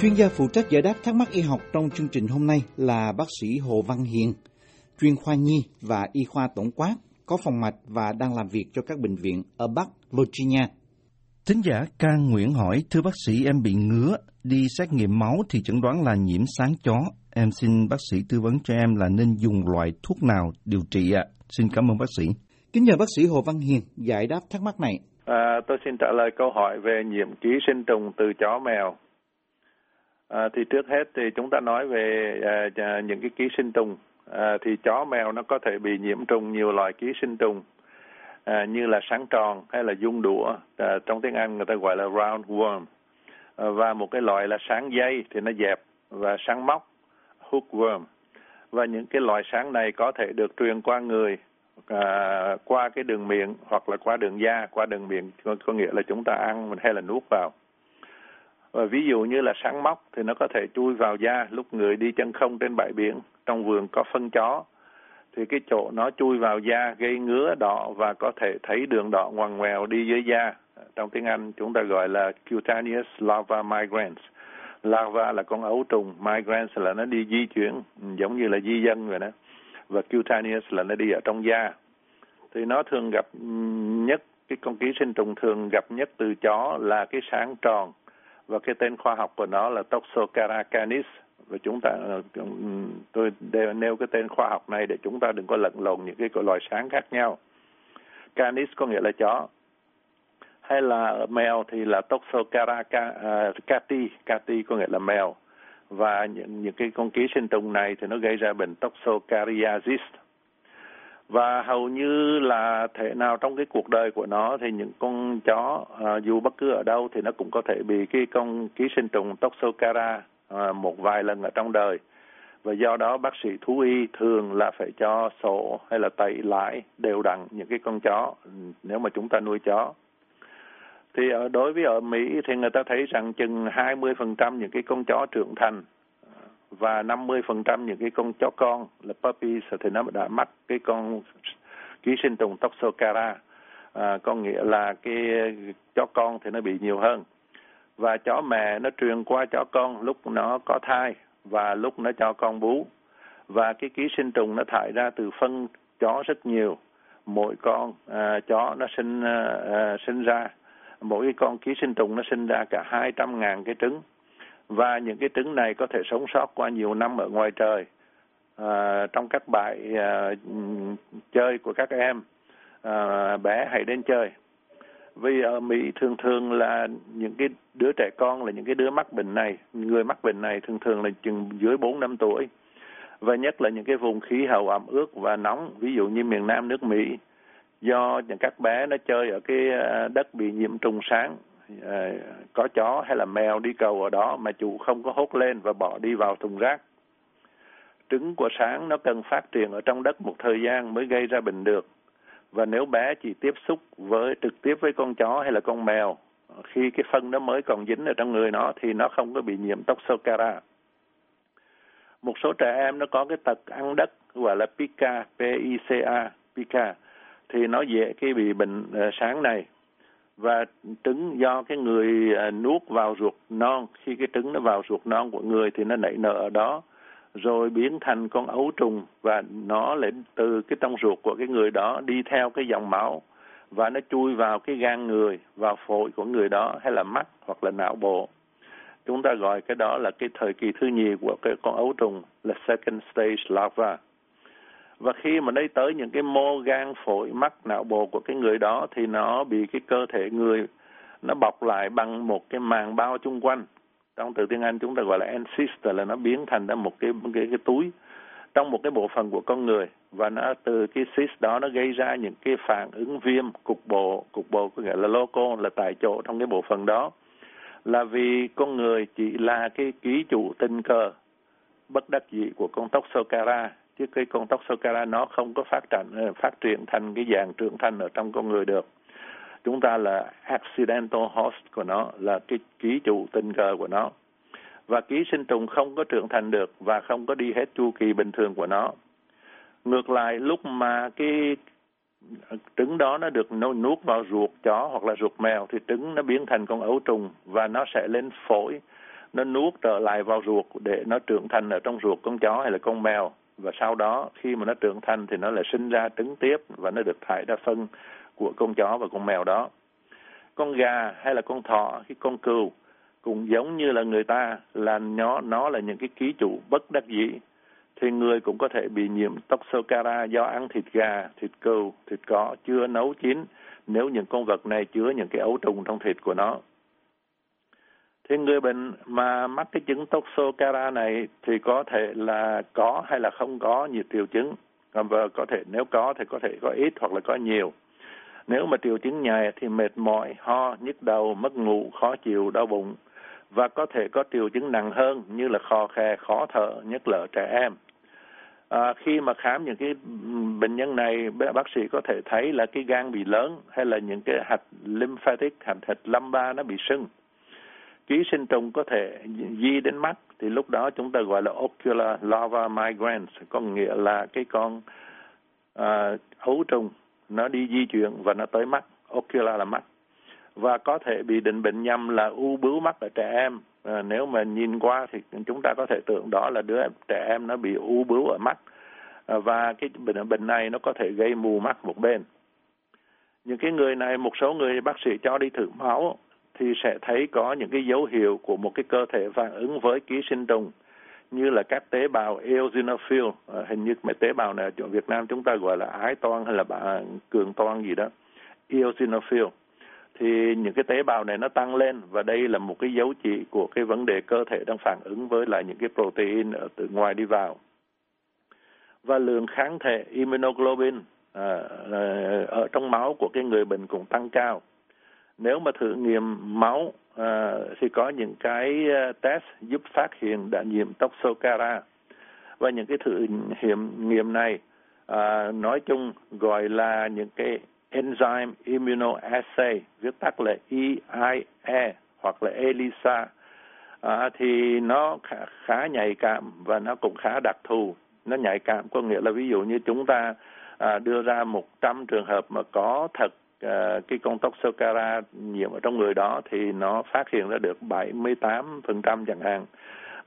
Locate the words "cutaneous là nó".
80.02-80.94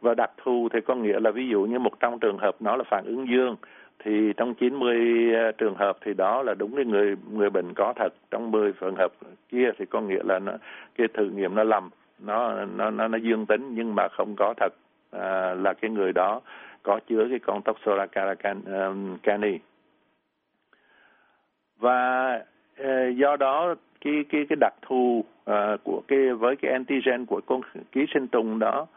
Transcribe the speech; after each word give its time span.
Và 0.01 0.13
đặc 0.13 0.31
thù 0.43 0.69
thì 0.73 0.81
có 0.81 0.95
nghĩa 0.95 1.19
là 1.19 1.31
ví 1.31 1.47
dụ 1.47 1.61
như 1.61 1.79
100 1.79 2.19
trường 2.19 2.37
hợp 2.37 2.55
nó 2.59 2.75
là 2.75 2.83
phản 2.83 3.05
ứng 3.05 3.27
dương 3.29 3.55
thì 4.03 4.33
trong 4.37 4.53
90 4.53 5.33
ờ, 5.35 5.51
trường 5.51 5.75
hợp 5.75 5.97
thì 6.01 6.13
đó 6.13 6.43
là 6.43 6.53
đúng 6.53 6.75
cái 6.75 6.85
người 6.85 7.15
người 7.31 7.49
bệnh 7.49 7.73
có 7.73 7.93
thật. 7.95 8.13
Trong 8.31 8.51
10 8.51 8.73
trường 8.81 8.95
hợp 8.95 9.11
kia 9.49 9.71
thì 9.77 9.85
có 9.85 10.01
nghĩa 10.01 10.23
là 10.23 10.39
nó, 10.39 10.51
cái 10.95 11.07
thử 11.13 11.25
nghiệm 11.25 11.55
nó 11.55 11.63
lầm 11.63 11.89
nó 12.19 12.65
nó 12.65 12.89
nó 12.89 13.07
nó 13.07 13.17
dương 13.17 13.45
tính 13.45 13.75
nhưng 13.75 13.95
mà 13.95 14.07
không 14.07 14.35
có 14.35 14.53
thật. 14.57 14.73
À, 15.11 15.53
là 15.53 15.73
cái 15.73 15.91
người 15.91 16.13
đó 16.13 16.41
có 16.83 16.99
chứa 17.07 17.27
cái 17.29 17.39
con 17.39 17.61
Toxocara 17.61 18.35
cani. 19.23 19.59
Và 21.77 22.39
Ờ, 22.83 23.09
do 23.09 23.35
đó 23.35 23.75
cái 24.01 24.23
cái 24.29 24.45
cái 24.49 24.57
đặc 24.59 24.73
thù 24.81 25.25
uh, 25.51 25.83
của 25.83 26.01
cái 26.07 26.33
với 26.33 26.55
cái 26.55 26.71
antigen 26.71 27.25
của 27.25 27.41
con 27.45 27.61
ký 27.91 28.05
sinh 28.13 28.27
trùng 28.27 28.59
đó 28.59 28.87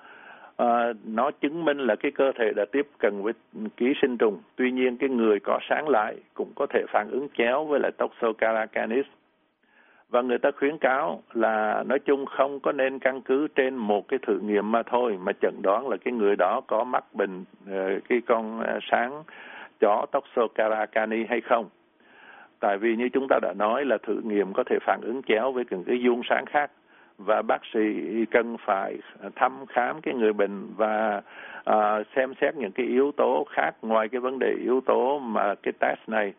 à, 0.56 0.92
nó 1.04 1.31
chứng 1.31 1.64
minh 1.64 1.78
là 1.78 1.96
cái 1.96 2.12
cơ 2.12 2.32
thể 2.38 2.52
đã 2.56 2.64
tiếp 2.72 2.86
cận 2.98 3.22
với 3.22 3.32
ký 3.76 3.92
sinh 4.02 4.16
trùng. 4.16 4.42
Tuy 4.56 4.70
nhiên 4.70 4.96
cái 4.96 5.08
người 5.08 5.40
có 5.40 5.58
sáng 5.69 5.88
lại 5.88 6.16
cũng 6.34 6.52
có 6.54 6.66
thể 6.66 6.84
phản 6.88 7.10
ứng 7.10 7.28
chéo 7.38 7.64
với 7.64 7.81
lại 7.81 7.92
Toxocara 7.92 8.66
canis. 8.66 9.06
Và 10.08 10.22
người 10.22 10.38
ta 10.38 10.50
khuyến 10.50 10.78
cáo 10.78 11.22
là 11.32 11.84
nói 11.87 11.98
chung 11.98 12.26
không 12.26 12.60
có 12.60 12.72
nên 12.72 12.98
căn 12.98 13.20
cứ 13.22 13.48
trên 13.54 13.76
một 13.76 14.08
cái 14.08 14.19
thử 14.26 14.38
nghiệm 14.38 14.72
mà 14.72 14.82
thôi 14.82 15.19
mà 15.20 15.32
chẩn 15.42 15.54
đoán 15.62 15.88
là 15.88 15.96
cái 15.96 16.14
người 16.14 16.37
đó 16.37 16.60
có 16.66 16.84
mắc 16.84 17.04
bệnh 17.14 17.40
uh, 17.40 18.02
cái 18.08 18.20
con 18.26 18.62
sáng 18.90 19.22
chó 19.80 20.06
Toxocara 20.12 20.87
cani 20.87 21.25
hay 21.28 21.40
không. 21.40 21.69
Tại 22.64 22.78
vì 22.78 22.96
như 22.96 23.08
chúng 23.08 23.26
ta 23.28 23.38
đã 23.43 23.52
nói 23.52 23.84
là 23.84 23.99
thử 23.99 24.20
nghiệm 24.25 24.52
có 24.52 24.64
thể 24.66 24.78
phản 24.87 25.00
ứng 25.02 25.22
chéo 25.22 25.52
với 25.52 25.64
những 25.70 25.84
cái 25.84 26.00
dung 26.00 26.22
sáng 26.28 26.44
khác 26.46 26.70
và 27.18 27.42
bác 27.42 27.62
sĩ 27.75 27.80
cần 28.30 28.56
phải 28.66 28.99
thăm 29.37 29.66
khám 29.68 30.00
cái 30.00 30.14
người 30.14 30.33
bệnh 30.33 30.75
và 30.76 31.23
à, 31.64 32.02
xem 32.16 32.35
xét 32.40 32.56
những 32.56 32.73
cái 32.73 32.87
yếu 32.87 33.12
tố 33.12 33.47
khác 33.50 33.75
ngoài 33.83 34.09
cái 34.09 34.21
vấn 34.21 34.38
đề 34.38 34.54
yếu 34.62 34.80
tố 34.80 35.18
mà 35.18 35.54
cái 35.54 35.73
test 35.80 35.99
này 36.06 36.33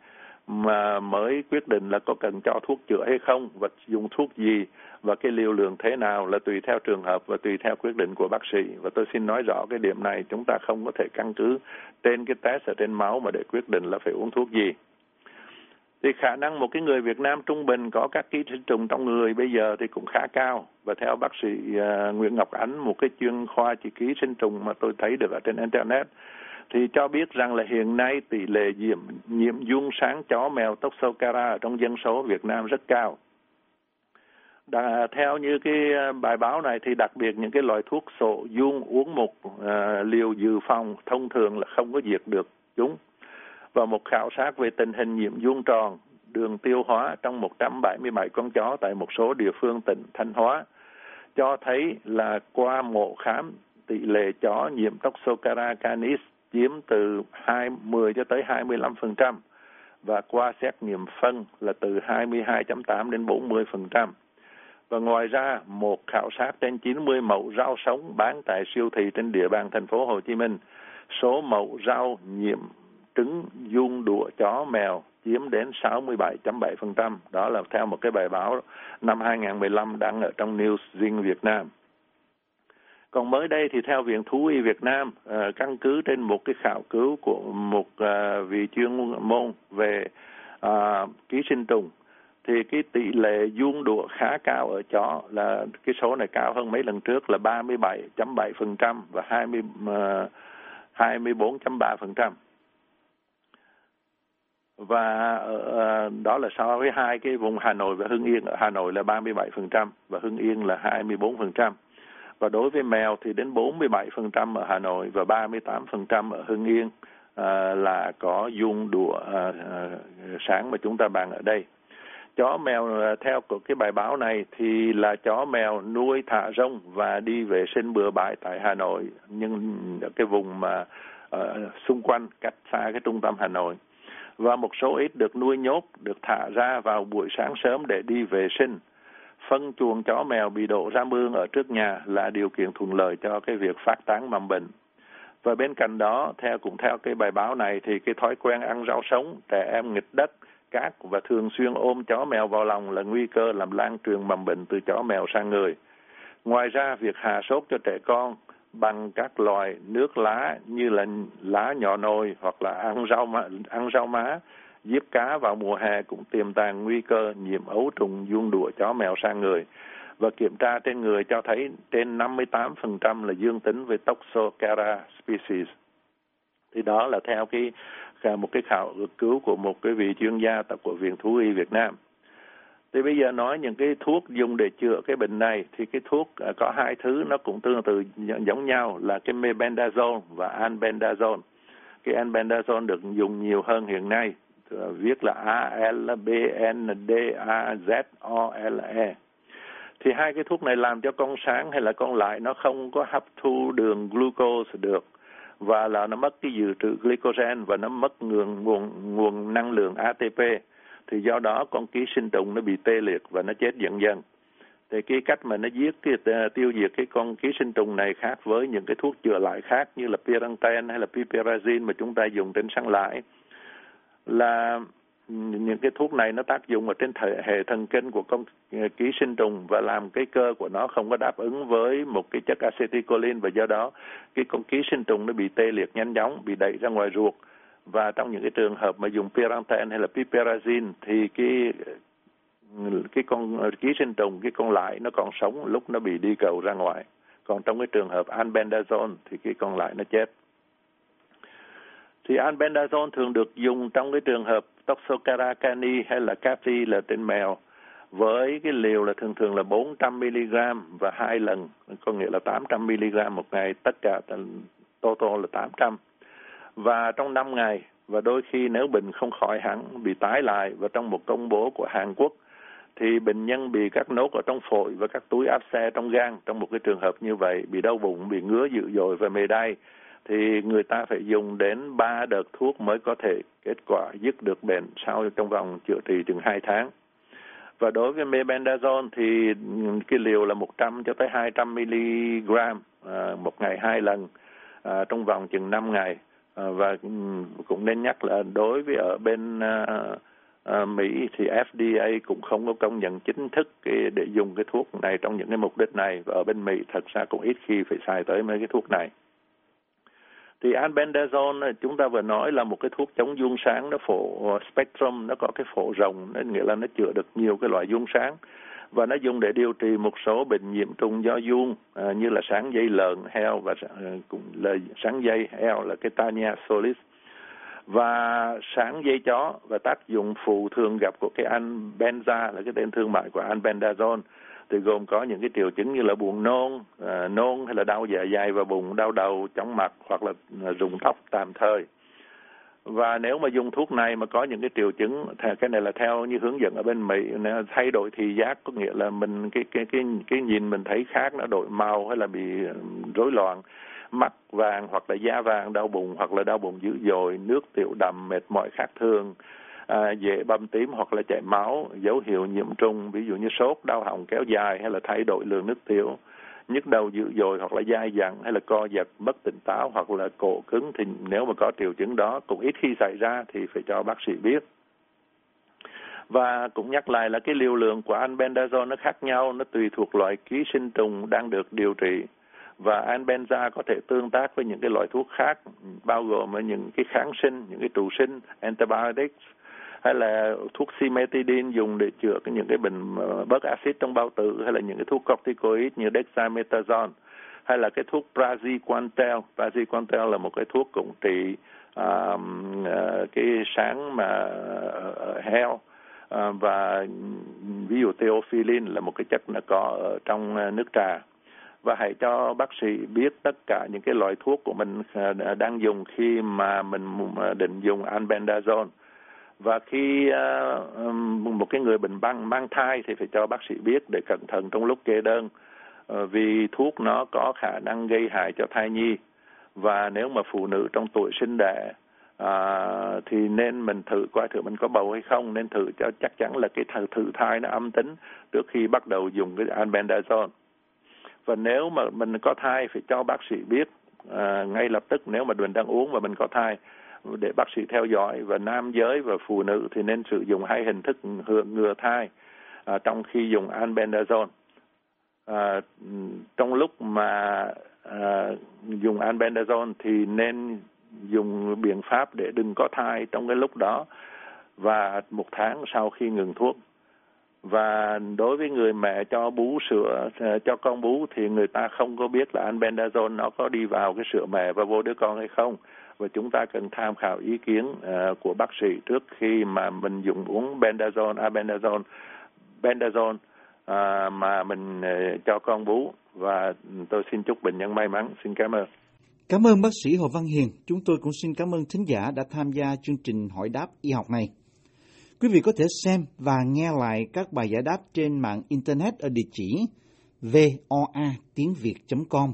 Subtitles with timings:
[0.47, 4.37] mà mới quyết định là có cần cho thuốc chữa hay không và dùng thuốc
[4.37, 4.65] gì
[5.03, 7.95] và cái liều lượng thế nào là tùy theo trường hợp và tùy theo quyết
[7.95, 8.63] định của bác sĩ.
[8.81, 11.57] Và tôi xin nói rõ cái điểm này chúng ta không có thể căn cứ
[12.03, 14.73] trên cái test ở trên máu mà để quyết định là phải uống thuốc gì
[16.03, 18.87] thì khả năng một cái người Việt Nam trung bình có các ký sinh trùng
[18.87, 22.51] trong người bây giờ thì cũng khá cao và theo bác sĩ uh, Nguyễn Ngọc
[22.51, 25.55] Ánh một cái chuyên khoa chỉ ký sinh trùng mà tôi thấy được ở trên
[25.55, 26.07] internet
[26.73, 30.75] thì cho biết rằng là hiện nay tỷ lệ nhiễm nhiễm dung sáng chó mèo
[30.75, 33.17] tóc sâu cara ở trong dân số Việt Nam rất cao.
[34.67, 38.05] Đã, theo như cái à, bài báo này thì đặc biệt những cái loại thuốc
[38.19, 42.21] sổ dung uống một uh, à, liều dự phòng thông thường là không có diệt
[42.25, 42.97] được chúng
[43.75, 45.97] và một khảo sát về tình hình nhiễm vuông tròn
[46.31, 50.65] đường tiêu hóa trong 177 con chó tại một số địa phương tỉnh Thanh Hóa
[51.35, 53.53] cho thấy là qua mổ khám
[53.87, 56.19] tỷ lệ chó nhiễm Toxocara canis
[56.53, 59.35] chiếm từ 20 cho tới 25%
[60.03, 64.07] và qua xét nghiệm phân là từ 22.8 đến 40%.
[64.89, 69.09] Và ngoài ra, một khảo sát trên 90 mẫu rau sống bán tại siêu thị
[69.13, 70.57] trên địa bàn thành phố Hồ Chí Minh,
[71.21, 72.59] số mẫu rau nhiễm
[73.15, 77.17] trứng dung đũa chó mèo chiếm đến 67.7%.
[77.31, 78.61] Đó là theo một cái bài báo
[79.01, 81.69] năm 2015 đăng ở trong Newsweek Việt Nam.
[83.11, 86.45] còn mới đây thì theo Viện Thú y Việt Nam, uh, căn cứ trên một
[86.45, 90.07] cái khảo cứu của một uh, vị chuyên môn về
[90.65, 91.89] uh, ký sinh trùng,
[92.47, 96.53] thì cái tỷ lệ vuông đũa khá cao ở chó là cái số này cao
[96.53, 100.31] hơn mấy lần trước là 37.7% và 20 uh,
[100.95, 102.31] 24.3%
[104.77, 108.45] và uh, đó là so với hai cái vùng Hà Nội và Hưng Yên.
[108.45, 111.71] Ở Hà Nội là 37% và Hưng Yên là 24%
[112.39, 116.89] và đối với mèo thì đến 47% ở Hà Nội và 38% ở Hưng Yên
[117.35, 119.19] ờ, là có dung đùa
[120.47, 121.65] sáng mà chúng ta bàn ở đây.
[122.35, 126.79] Chó mèo theo của cái bài báo này thì là chó mèo nuôi thả rông
[126.85, 130.85] và đi vệ sinh bừa bãi tại Hà Nội nhưng ở cái vùng mà
[131.35, 131.39] uh,
[131.87, 133.75] xung quanh cách xa cái trung tâm Hà Nội
[134.37, 138.01] và một số ít được nuôi nhốt được thả ra vào buổi sáng sớm để
[138.01, 138.79] đi vệ sinh
[139.49, 142.93] phân chuồng chó mèo bị đổ ra mương ở trước nhà là điều kiện thuận
[142.93, 144.67] lợi cho cái việc phát tán mầm bệnh.
[145.43, 148.61] Và bên cạnh đó, theo cũng theo cái bài báo này thì cái thói quen
[148.61, 150.31] ăn rau sống, trẻ em nghịch đất,
[150.71, 154.27] cát và thường xuyên ôm chó mèo vào lòng là nguy cơ làm lan truyền
[154.27, 155.75] mầm bệnh từ chó mèo sang người.
[156.45, 158.35] Ngoài ra, việc hạ sốt cho trẻ con
[158.79, 161.05] bằng các loại nước lá như là
[161.41, 163.33] lá nhỏ nồi hoặc là ăn rau
[163.69, 164.39] ăn rau má,
[164.83, 168.71] giết cá vào mùa hè cũng tiềm tàng nguy cơ nhiễm ấu trùng, vuông đùa
[168.77, 169.65] chó mèo sang người.
[170.19, 175.67] Và kiểm tra trên người cho thấy trên 58% là dương tính với Toxocara species.
[176.75, 177.71] Thì đó là theo cái,
[178.37, 181.51] một cái khảo cứu của một cái vị chuyên gia tại của Viện Thú y
[181.51, 181.95] Việt Nam.
[182.95, 186.01] Thì bây giờ nói những cái thuốc dùng để chữa cái bệnh này, thì cái
[186.05, 188.03] thuốc à, có hai thứ nó cũng tương tự
[188.45, 191.39] giống nhau là cái mebendazole và albendazole.
[192.03, 194.33] Cái albendazole được dùng nhiều hơn hiện nay
[194.71, 196.29] à, viết là A L B
[196.73, 197.11] N D
[197.47, 199.15] A Z O L E
[199.99, 202.91] thì hai cái thuốc này làm cho con sáng hay là con lại nó không
[202.91, 205.05] có hấp thu đường glucose được,
[205.59, 209.71] và là nó mất cái dự trữ glycogen và nó mất nguồn nguồn nguồn năng
[209.71, 210.39] lượng ATP
[211.11, 214.01] thì do đó con ký sinh trùng nó bị tê liệt và nó chết dần
[214.01, 214.21] dần.
[214.89, 217.95] Thì cái cách mà nó giết cái à, tiêu diệt cái con ký sinh trùng
[217.95, 221.85] này khác với những cái thuốc chữa lại khác như là pyranten hay là piperazine
[221.85, 223.21] mà chúng ta dùng trên săn lại
[224.25, 224.79] là
[225.27, 228.43] những cái thuốc này nó tác dụng ở trên thể, hệ thần kinh của con
[228.71, 232.05] à, ký sinh trùng và làm cái cơ của nó không có đáp ứng với
[232.05, 233.91] một cái chất acetylcholine và do đó
[234.35, 237.09] cái con ký sinh trùng nó bị tê liệt nhanh chóng bị đẩy ra ngoài
[237.15, 237.33] ruột
[237.85, 241.73] và trong những cái trường hợp mà dùng pyranten hay là piperazine thì cái
[243.11, 246.35] cái con, ký sinh trùng, cái con lại nó còn sống lúc nó bị đi
[246.35, 247.05] cầu ra ngoài.
[247.43, 250.31] Còn trong cái trường hợp albendazole thì cái con lại nó chết.
[252.23, 257.01] Thì albendazole thường được dùng trong cái trường hợp Toxocara cani hay là capi là
[257.01, 257.57] trên mèo,
[258.11, 260.55] với cái liều là thường thường là 400 mg
[260.99, 261.69] và hai lần,
[262.05, 264.21] có nghĩa là 800 mg một ngày, tất cả
[265.01, 265.97] total là 800
[266.75, 270.73] và trong 5 ngày và đôi khi nếu bệnh không khỏi hẳn bị tái lại
[270.79, 272.33] và trong một công bố của Hàn Quốc
[272.95, 276.09] thì bệnh nhân bị các nốt ở trong phổi và các túi áp xe trong
[276.09, 279.15] gan trong một cái trường hợp như vậy bị đau bụng bị ngứa dữ dội
[279.15, 279.75] và mề đay
[280.25, 284.43] thì người ta phải dùng đến ba đợt thuốc mới có thể kết quả dứt
[284.43, 286.89] được bệnh sau trong vòng chữa trị chừng hai tháng.
[287.79, 289.53] Và đối với mebendazole thì
[290.07, 292.55] cái liều là 100 cho tới 200 mg
[293.05, 294.27] à, một ngày hai lần
[294.83, 296.17] à, trong vòng chừng 5 ngày.
[296.55, 296.97] Ờ, và
[297.67, 300.15] cũng nên nhắc là đối với ở bên ờ,
[300.63, 304.65] ờ, Mỹ thì FDA cũng không có công nhận chính thức cái, để dùng cái
[304.67, 306.21] thuốc này trong những cái mục đích này.
[306.25, 308.89] Và ở bên Mỹ thật ra cũng ít khi phải xài tới mấy cái thuốc
[308.89, 309.09] này.
[310.61, 314.59] Thì albendazole chúng ta vừa nói là một cái thuốc chống dung sáng nó phổ
[314.71, 317.87] spectrum nó có cái phổ rộng nên nghĩa là nó chữa được nhiều cái loại
[317.87, 318.35] dung sáng
[318.91, 322.29] và nó dùng để điều trị một số bệnh nhiễm trùng do dung à, như
[322.29, 326.51] là sáng dây lợn heo và à, cũng là sáng dây heo là cái tania
[326.69, 326.95] solis
[327.87, 332.61] và sáng dây chó và tác dụng phụ thường gặp của cái anh benza là
[332.65, 334.21] cái tên thương mại của albendazole
[334.69, 336.71] thì gồm có những cái triệu chứng như là buồn nôn,
[337.07, 340.33] à, nôn hay là đau dạ dày và bụng, đau đầu, chóng mặt hoặc là
[340.65, 341.85] à, rụng tóc tạm thời.
[342.85, 345.25] Và nếu mà dùng thuốc này mà có những cái triệu chứng,
[345.59, 347.15] cái này là theo như hướng dẫn ở bên Mỹ,
[347.67, 351.05] thay đổi thị giác có nghĩa là mình cái cái cái cái nhìn mình thấy
[351.09, 352.41] khác nó đổi màu hay là bị
[353.15, 353.61] rối loạn
[354.11, 357.65] mắt vàng hoặc là da vàng đau bụng hoặc là đau bụng dữ dội nước
[357.73, 359.33] tiểu đầm mệt mỏi khác thường
[359.87, 363.47] à, dễ bầm tím hoặc là chảy máu, dấu hiệu nhiễm trùng, ví dụ như
[363.59, 366.17] sốt, đau họng kéo dài hay là thay đổi lượng nước tiểu,
[366.67, 369.89] nhức đầu dữ dội hoặc là dai dẳng hay là co giật, mất tỉnh táo
[369.93, 373.15] hoặc là cổ cứng thì nếu mà có triệu chứng đó cũng ít khi xảy
[373.19, 374.63] ra thì phải cho bác sĩ biết.
[376.29, 379.89] Và cũng nhắc lại là cái liều lượng của albendazole nó khác nhau, nó tùy
[379.91, 382.23] thuộc loại ký sinh trùng đang được điều trị.
[382.79, 385.59] và Anbenza có thể tương tác với những cái loại thuốc khác
[386.03, 389.35] bao gồm những cái kháng sinh, những cái trụ sinh, antibiotics
[390.05, 394.29] hay là thuốc cimetidine dùng để chữa những cái bệnh ờ, bớt axit trong bao
[394.35, 397.13] tử hay là những cái thuốc corticoid như dexamethasone
[397.63, 399.41] hay là cái thuốc praziquantel.
[399.57, 401.55] Praziquantel là một cái thuốc cũng trị
[401.95, 403.45] um, uh, cái
[403.75, 405.73] sáng mà uh, heo.
[405.73, 407.05] Uh, và
[407.87, 411.19] ví dụ theophylline là một cái chất nó có ở trong nước trà.
[411.83, 415.01] Và hãy cho bác sĩ biết tất cả những cái loại thuốc của mình
[415.57, 417.17] đang dùng khi mà mình
[417.57, 418.87] định dùng albendazole
[419.59, 423.75] và khi uh, một cái người bệnh băng mang thai thì phải cho bác sĩ
[423.83, 425.49] biết để cẩn thận trong lúc kê đơn.
[426.13, 429.17] Uh, vì thuốc nó có khả năng gây hại cho thai nhi.
[429.75, 431.93] Và nếu mà phụ nữ trong tuổi sinh đẻ
[432.37, 432.51] à,
[433.25, 435.53] thì nên mình thử coi thử mình có bầu hay không.
[435.53, 438.15] Nên thử cho chắc chắn là cái thử, thử thai nó âm tính
[438.51, 440.47] trước khi bắt đầu dùng cái albendazole
[441.45, 443.89] và nếu mà mình có thai phải cho bác sĩ biết
[444.31, 446.77] à, ngay lập tức nếu mà mình đang uống và mình có thai
[447.39, 448.41] để bác sĩ theo dõi.
[448.43, 451.17] Và nam giới và phụ nữ thì nên sử dụng hai hình thức
[451.65, 452.29] ngừa thai
[452.85, 454.47] à, trong khi dùng albendazole
[455.45, 455.81] à,
[456.57, 457.67] trong lúc mà
[458.03, 458.49] à,
[458.85, 460.79] dùng albendazole thì nên
[461.29, 464.05] dùng biện pháp để đừng có thai trong cái lúc đó
[464.77, 466.77] và một tháng sau khi ngừng thuốc.
[467.63, 471.87] Và đối với người mẹ cho bú sữa à, cho con bú thì người ta
[471.87, 475.13] không có biết là albendazole nó có đi vào cái sữa mẹ và vô đứa
[475.13, 475.75] con hay không
[476.17, 479.89] và chúng ta cần tham khảo ý kiến uh, của bác sĩ trước khi mà
[479.89, 482.01] mình dùng uống bendazone, abendazone,
[482.81, 486.73] bendazone uh, mà mình uh, cho con bú và
[487.09, 488.33] tôi xin chúc bệnh nhân may mắn.
[488.43, 488.85] Xin cảm ơn.
[489.49, 490.69] Cảm ơn bác sĩ Hồ Văn Hiền.
[490.85, 493.87] Chúng tôi cũng xin cảm ơn thính giả đã tham gia chương trình hỏi đáp
[494.01, 494.49] y học này.
[495.39, 499.13] Quý vị có thể xem và nghe lại các bài giải đáp trên mạng Internet
[499.19, 499.85] ở địa chỉ
[500.41, 502.53] voa tiếng Việt.com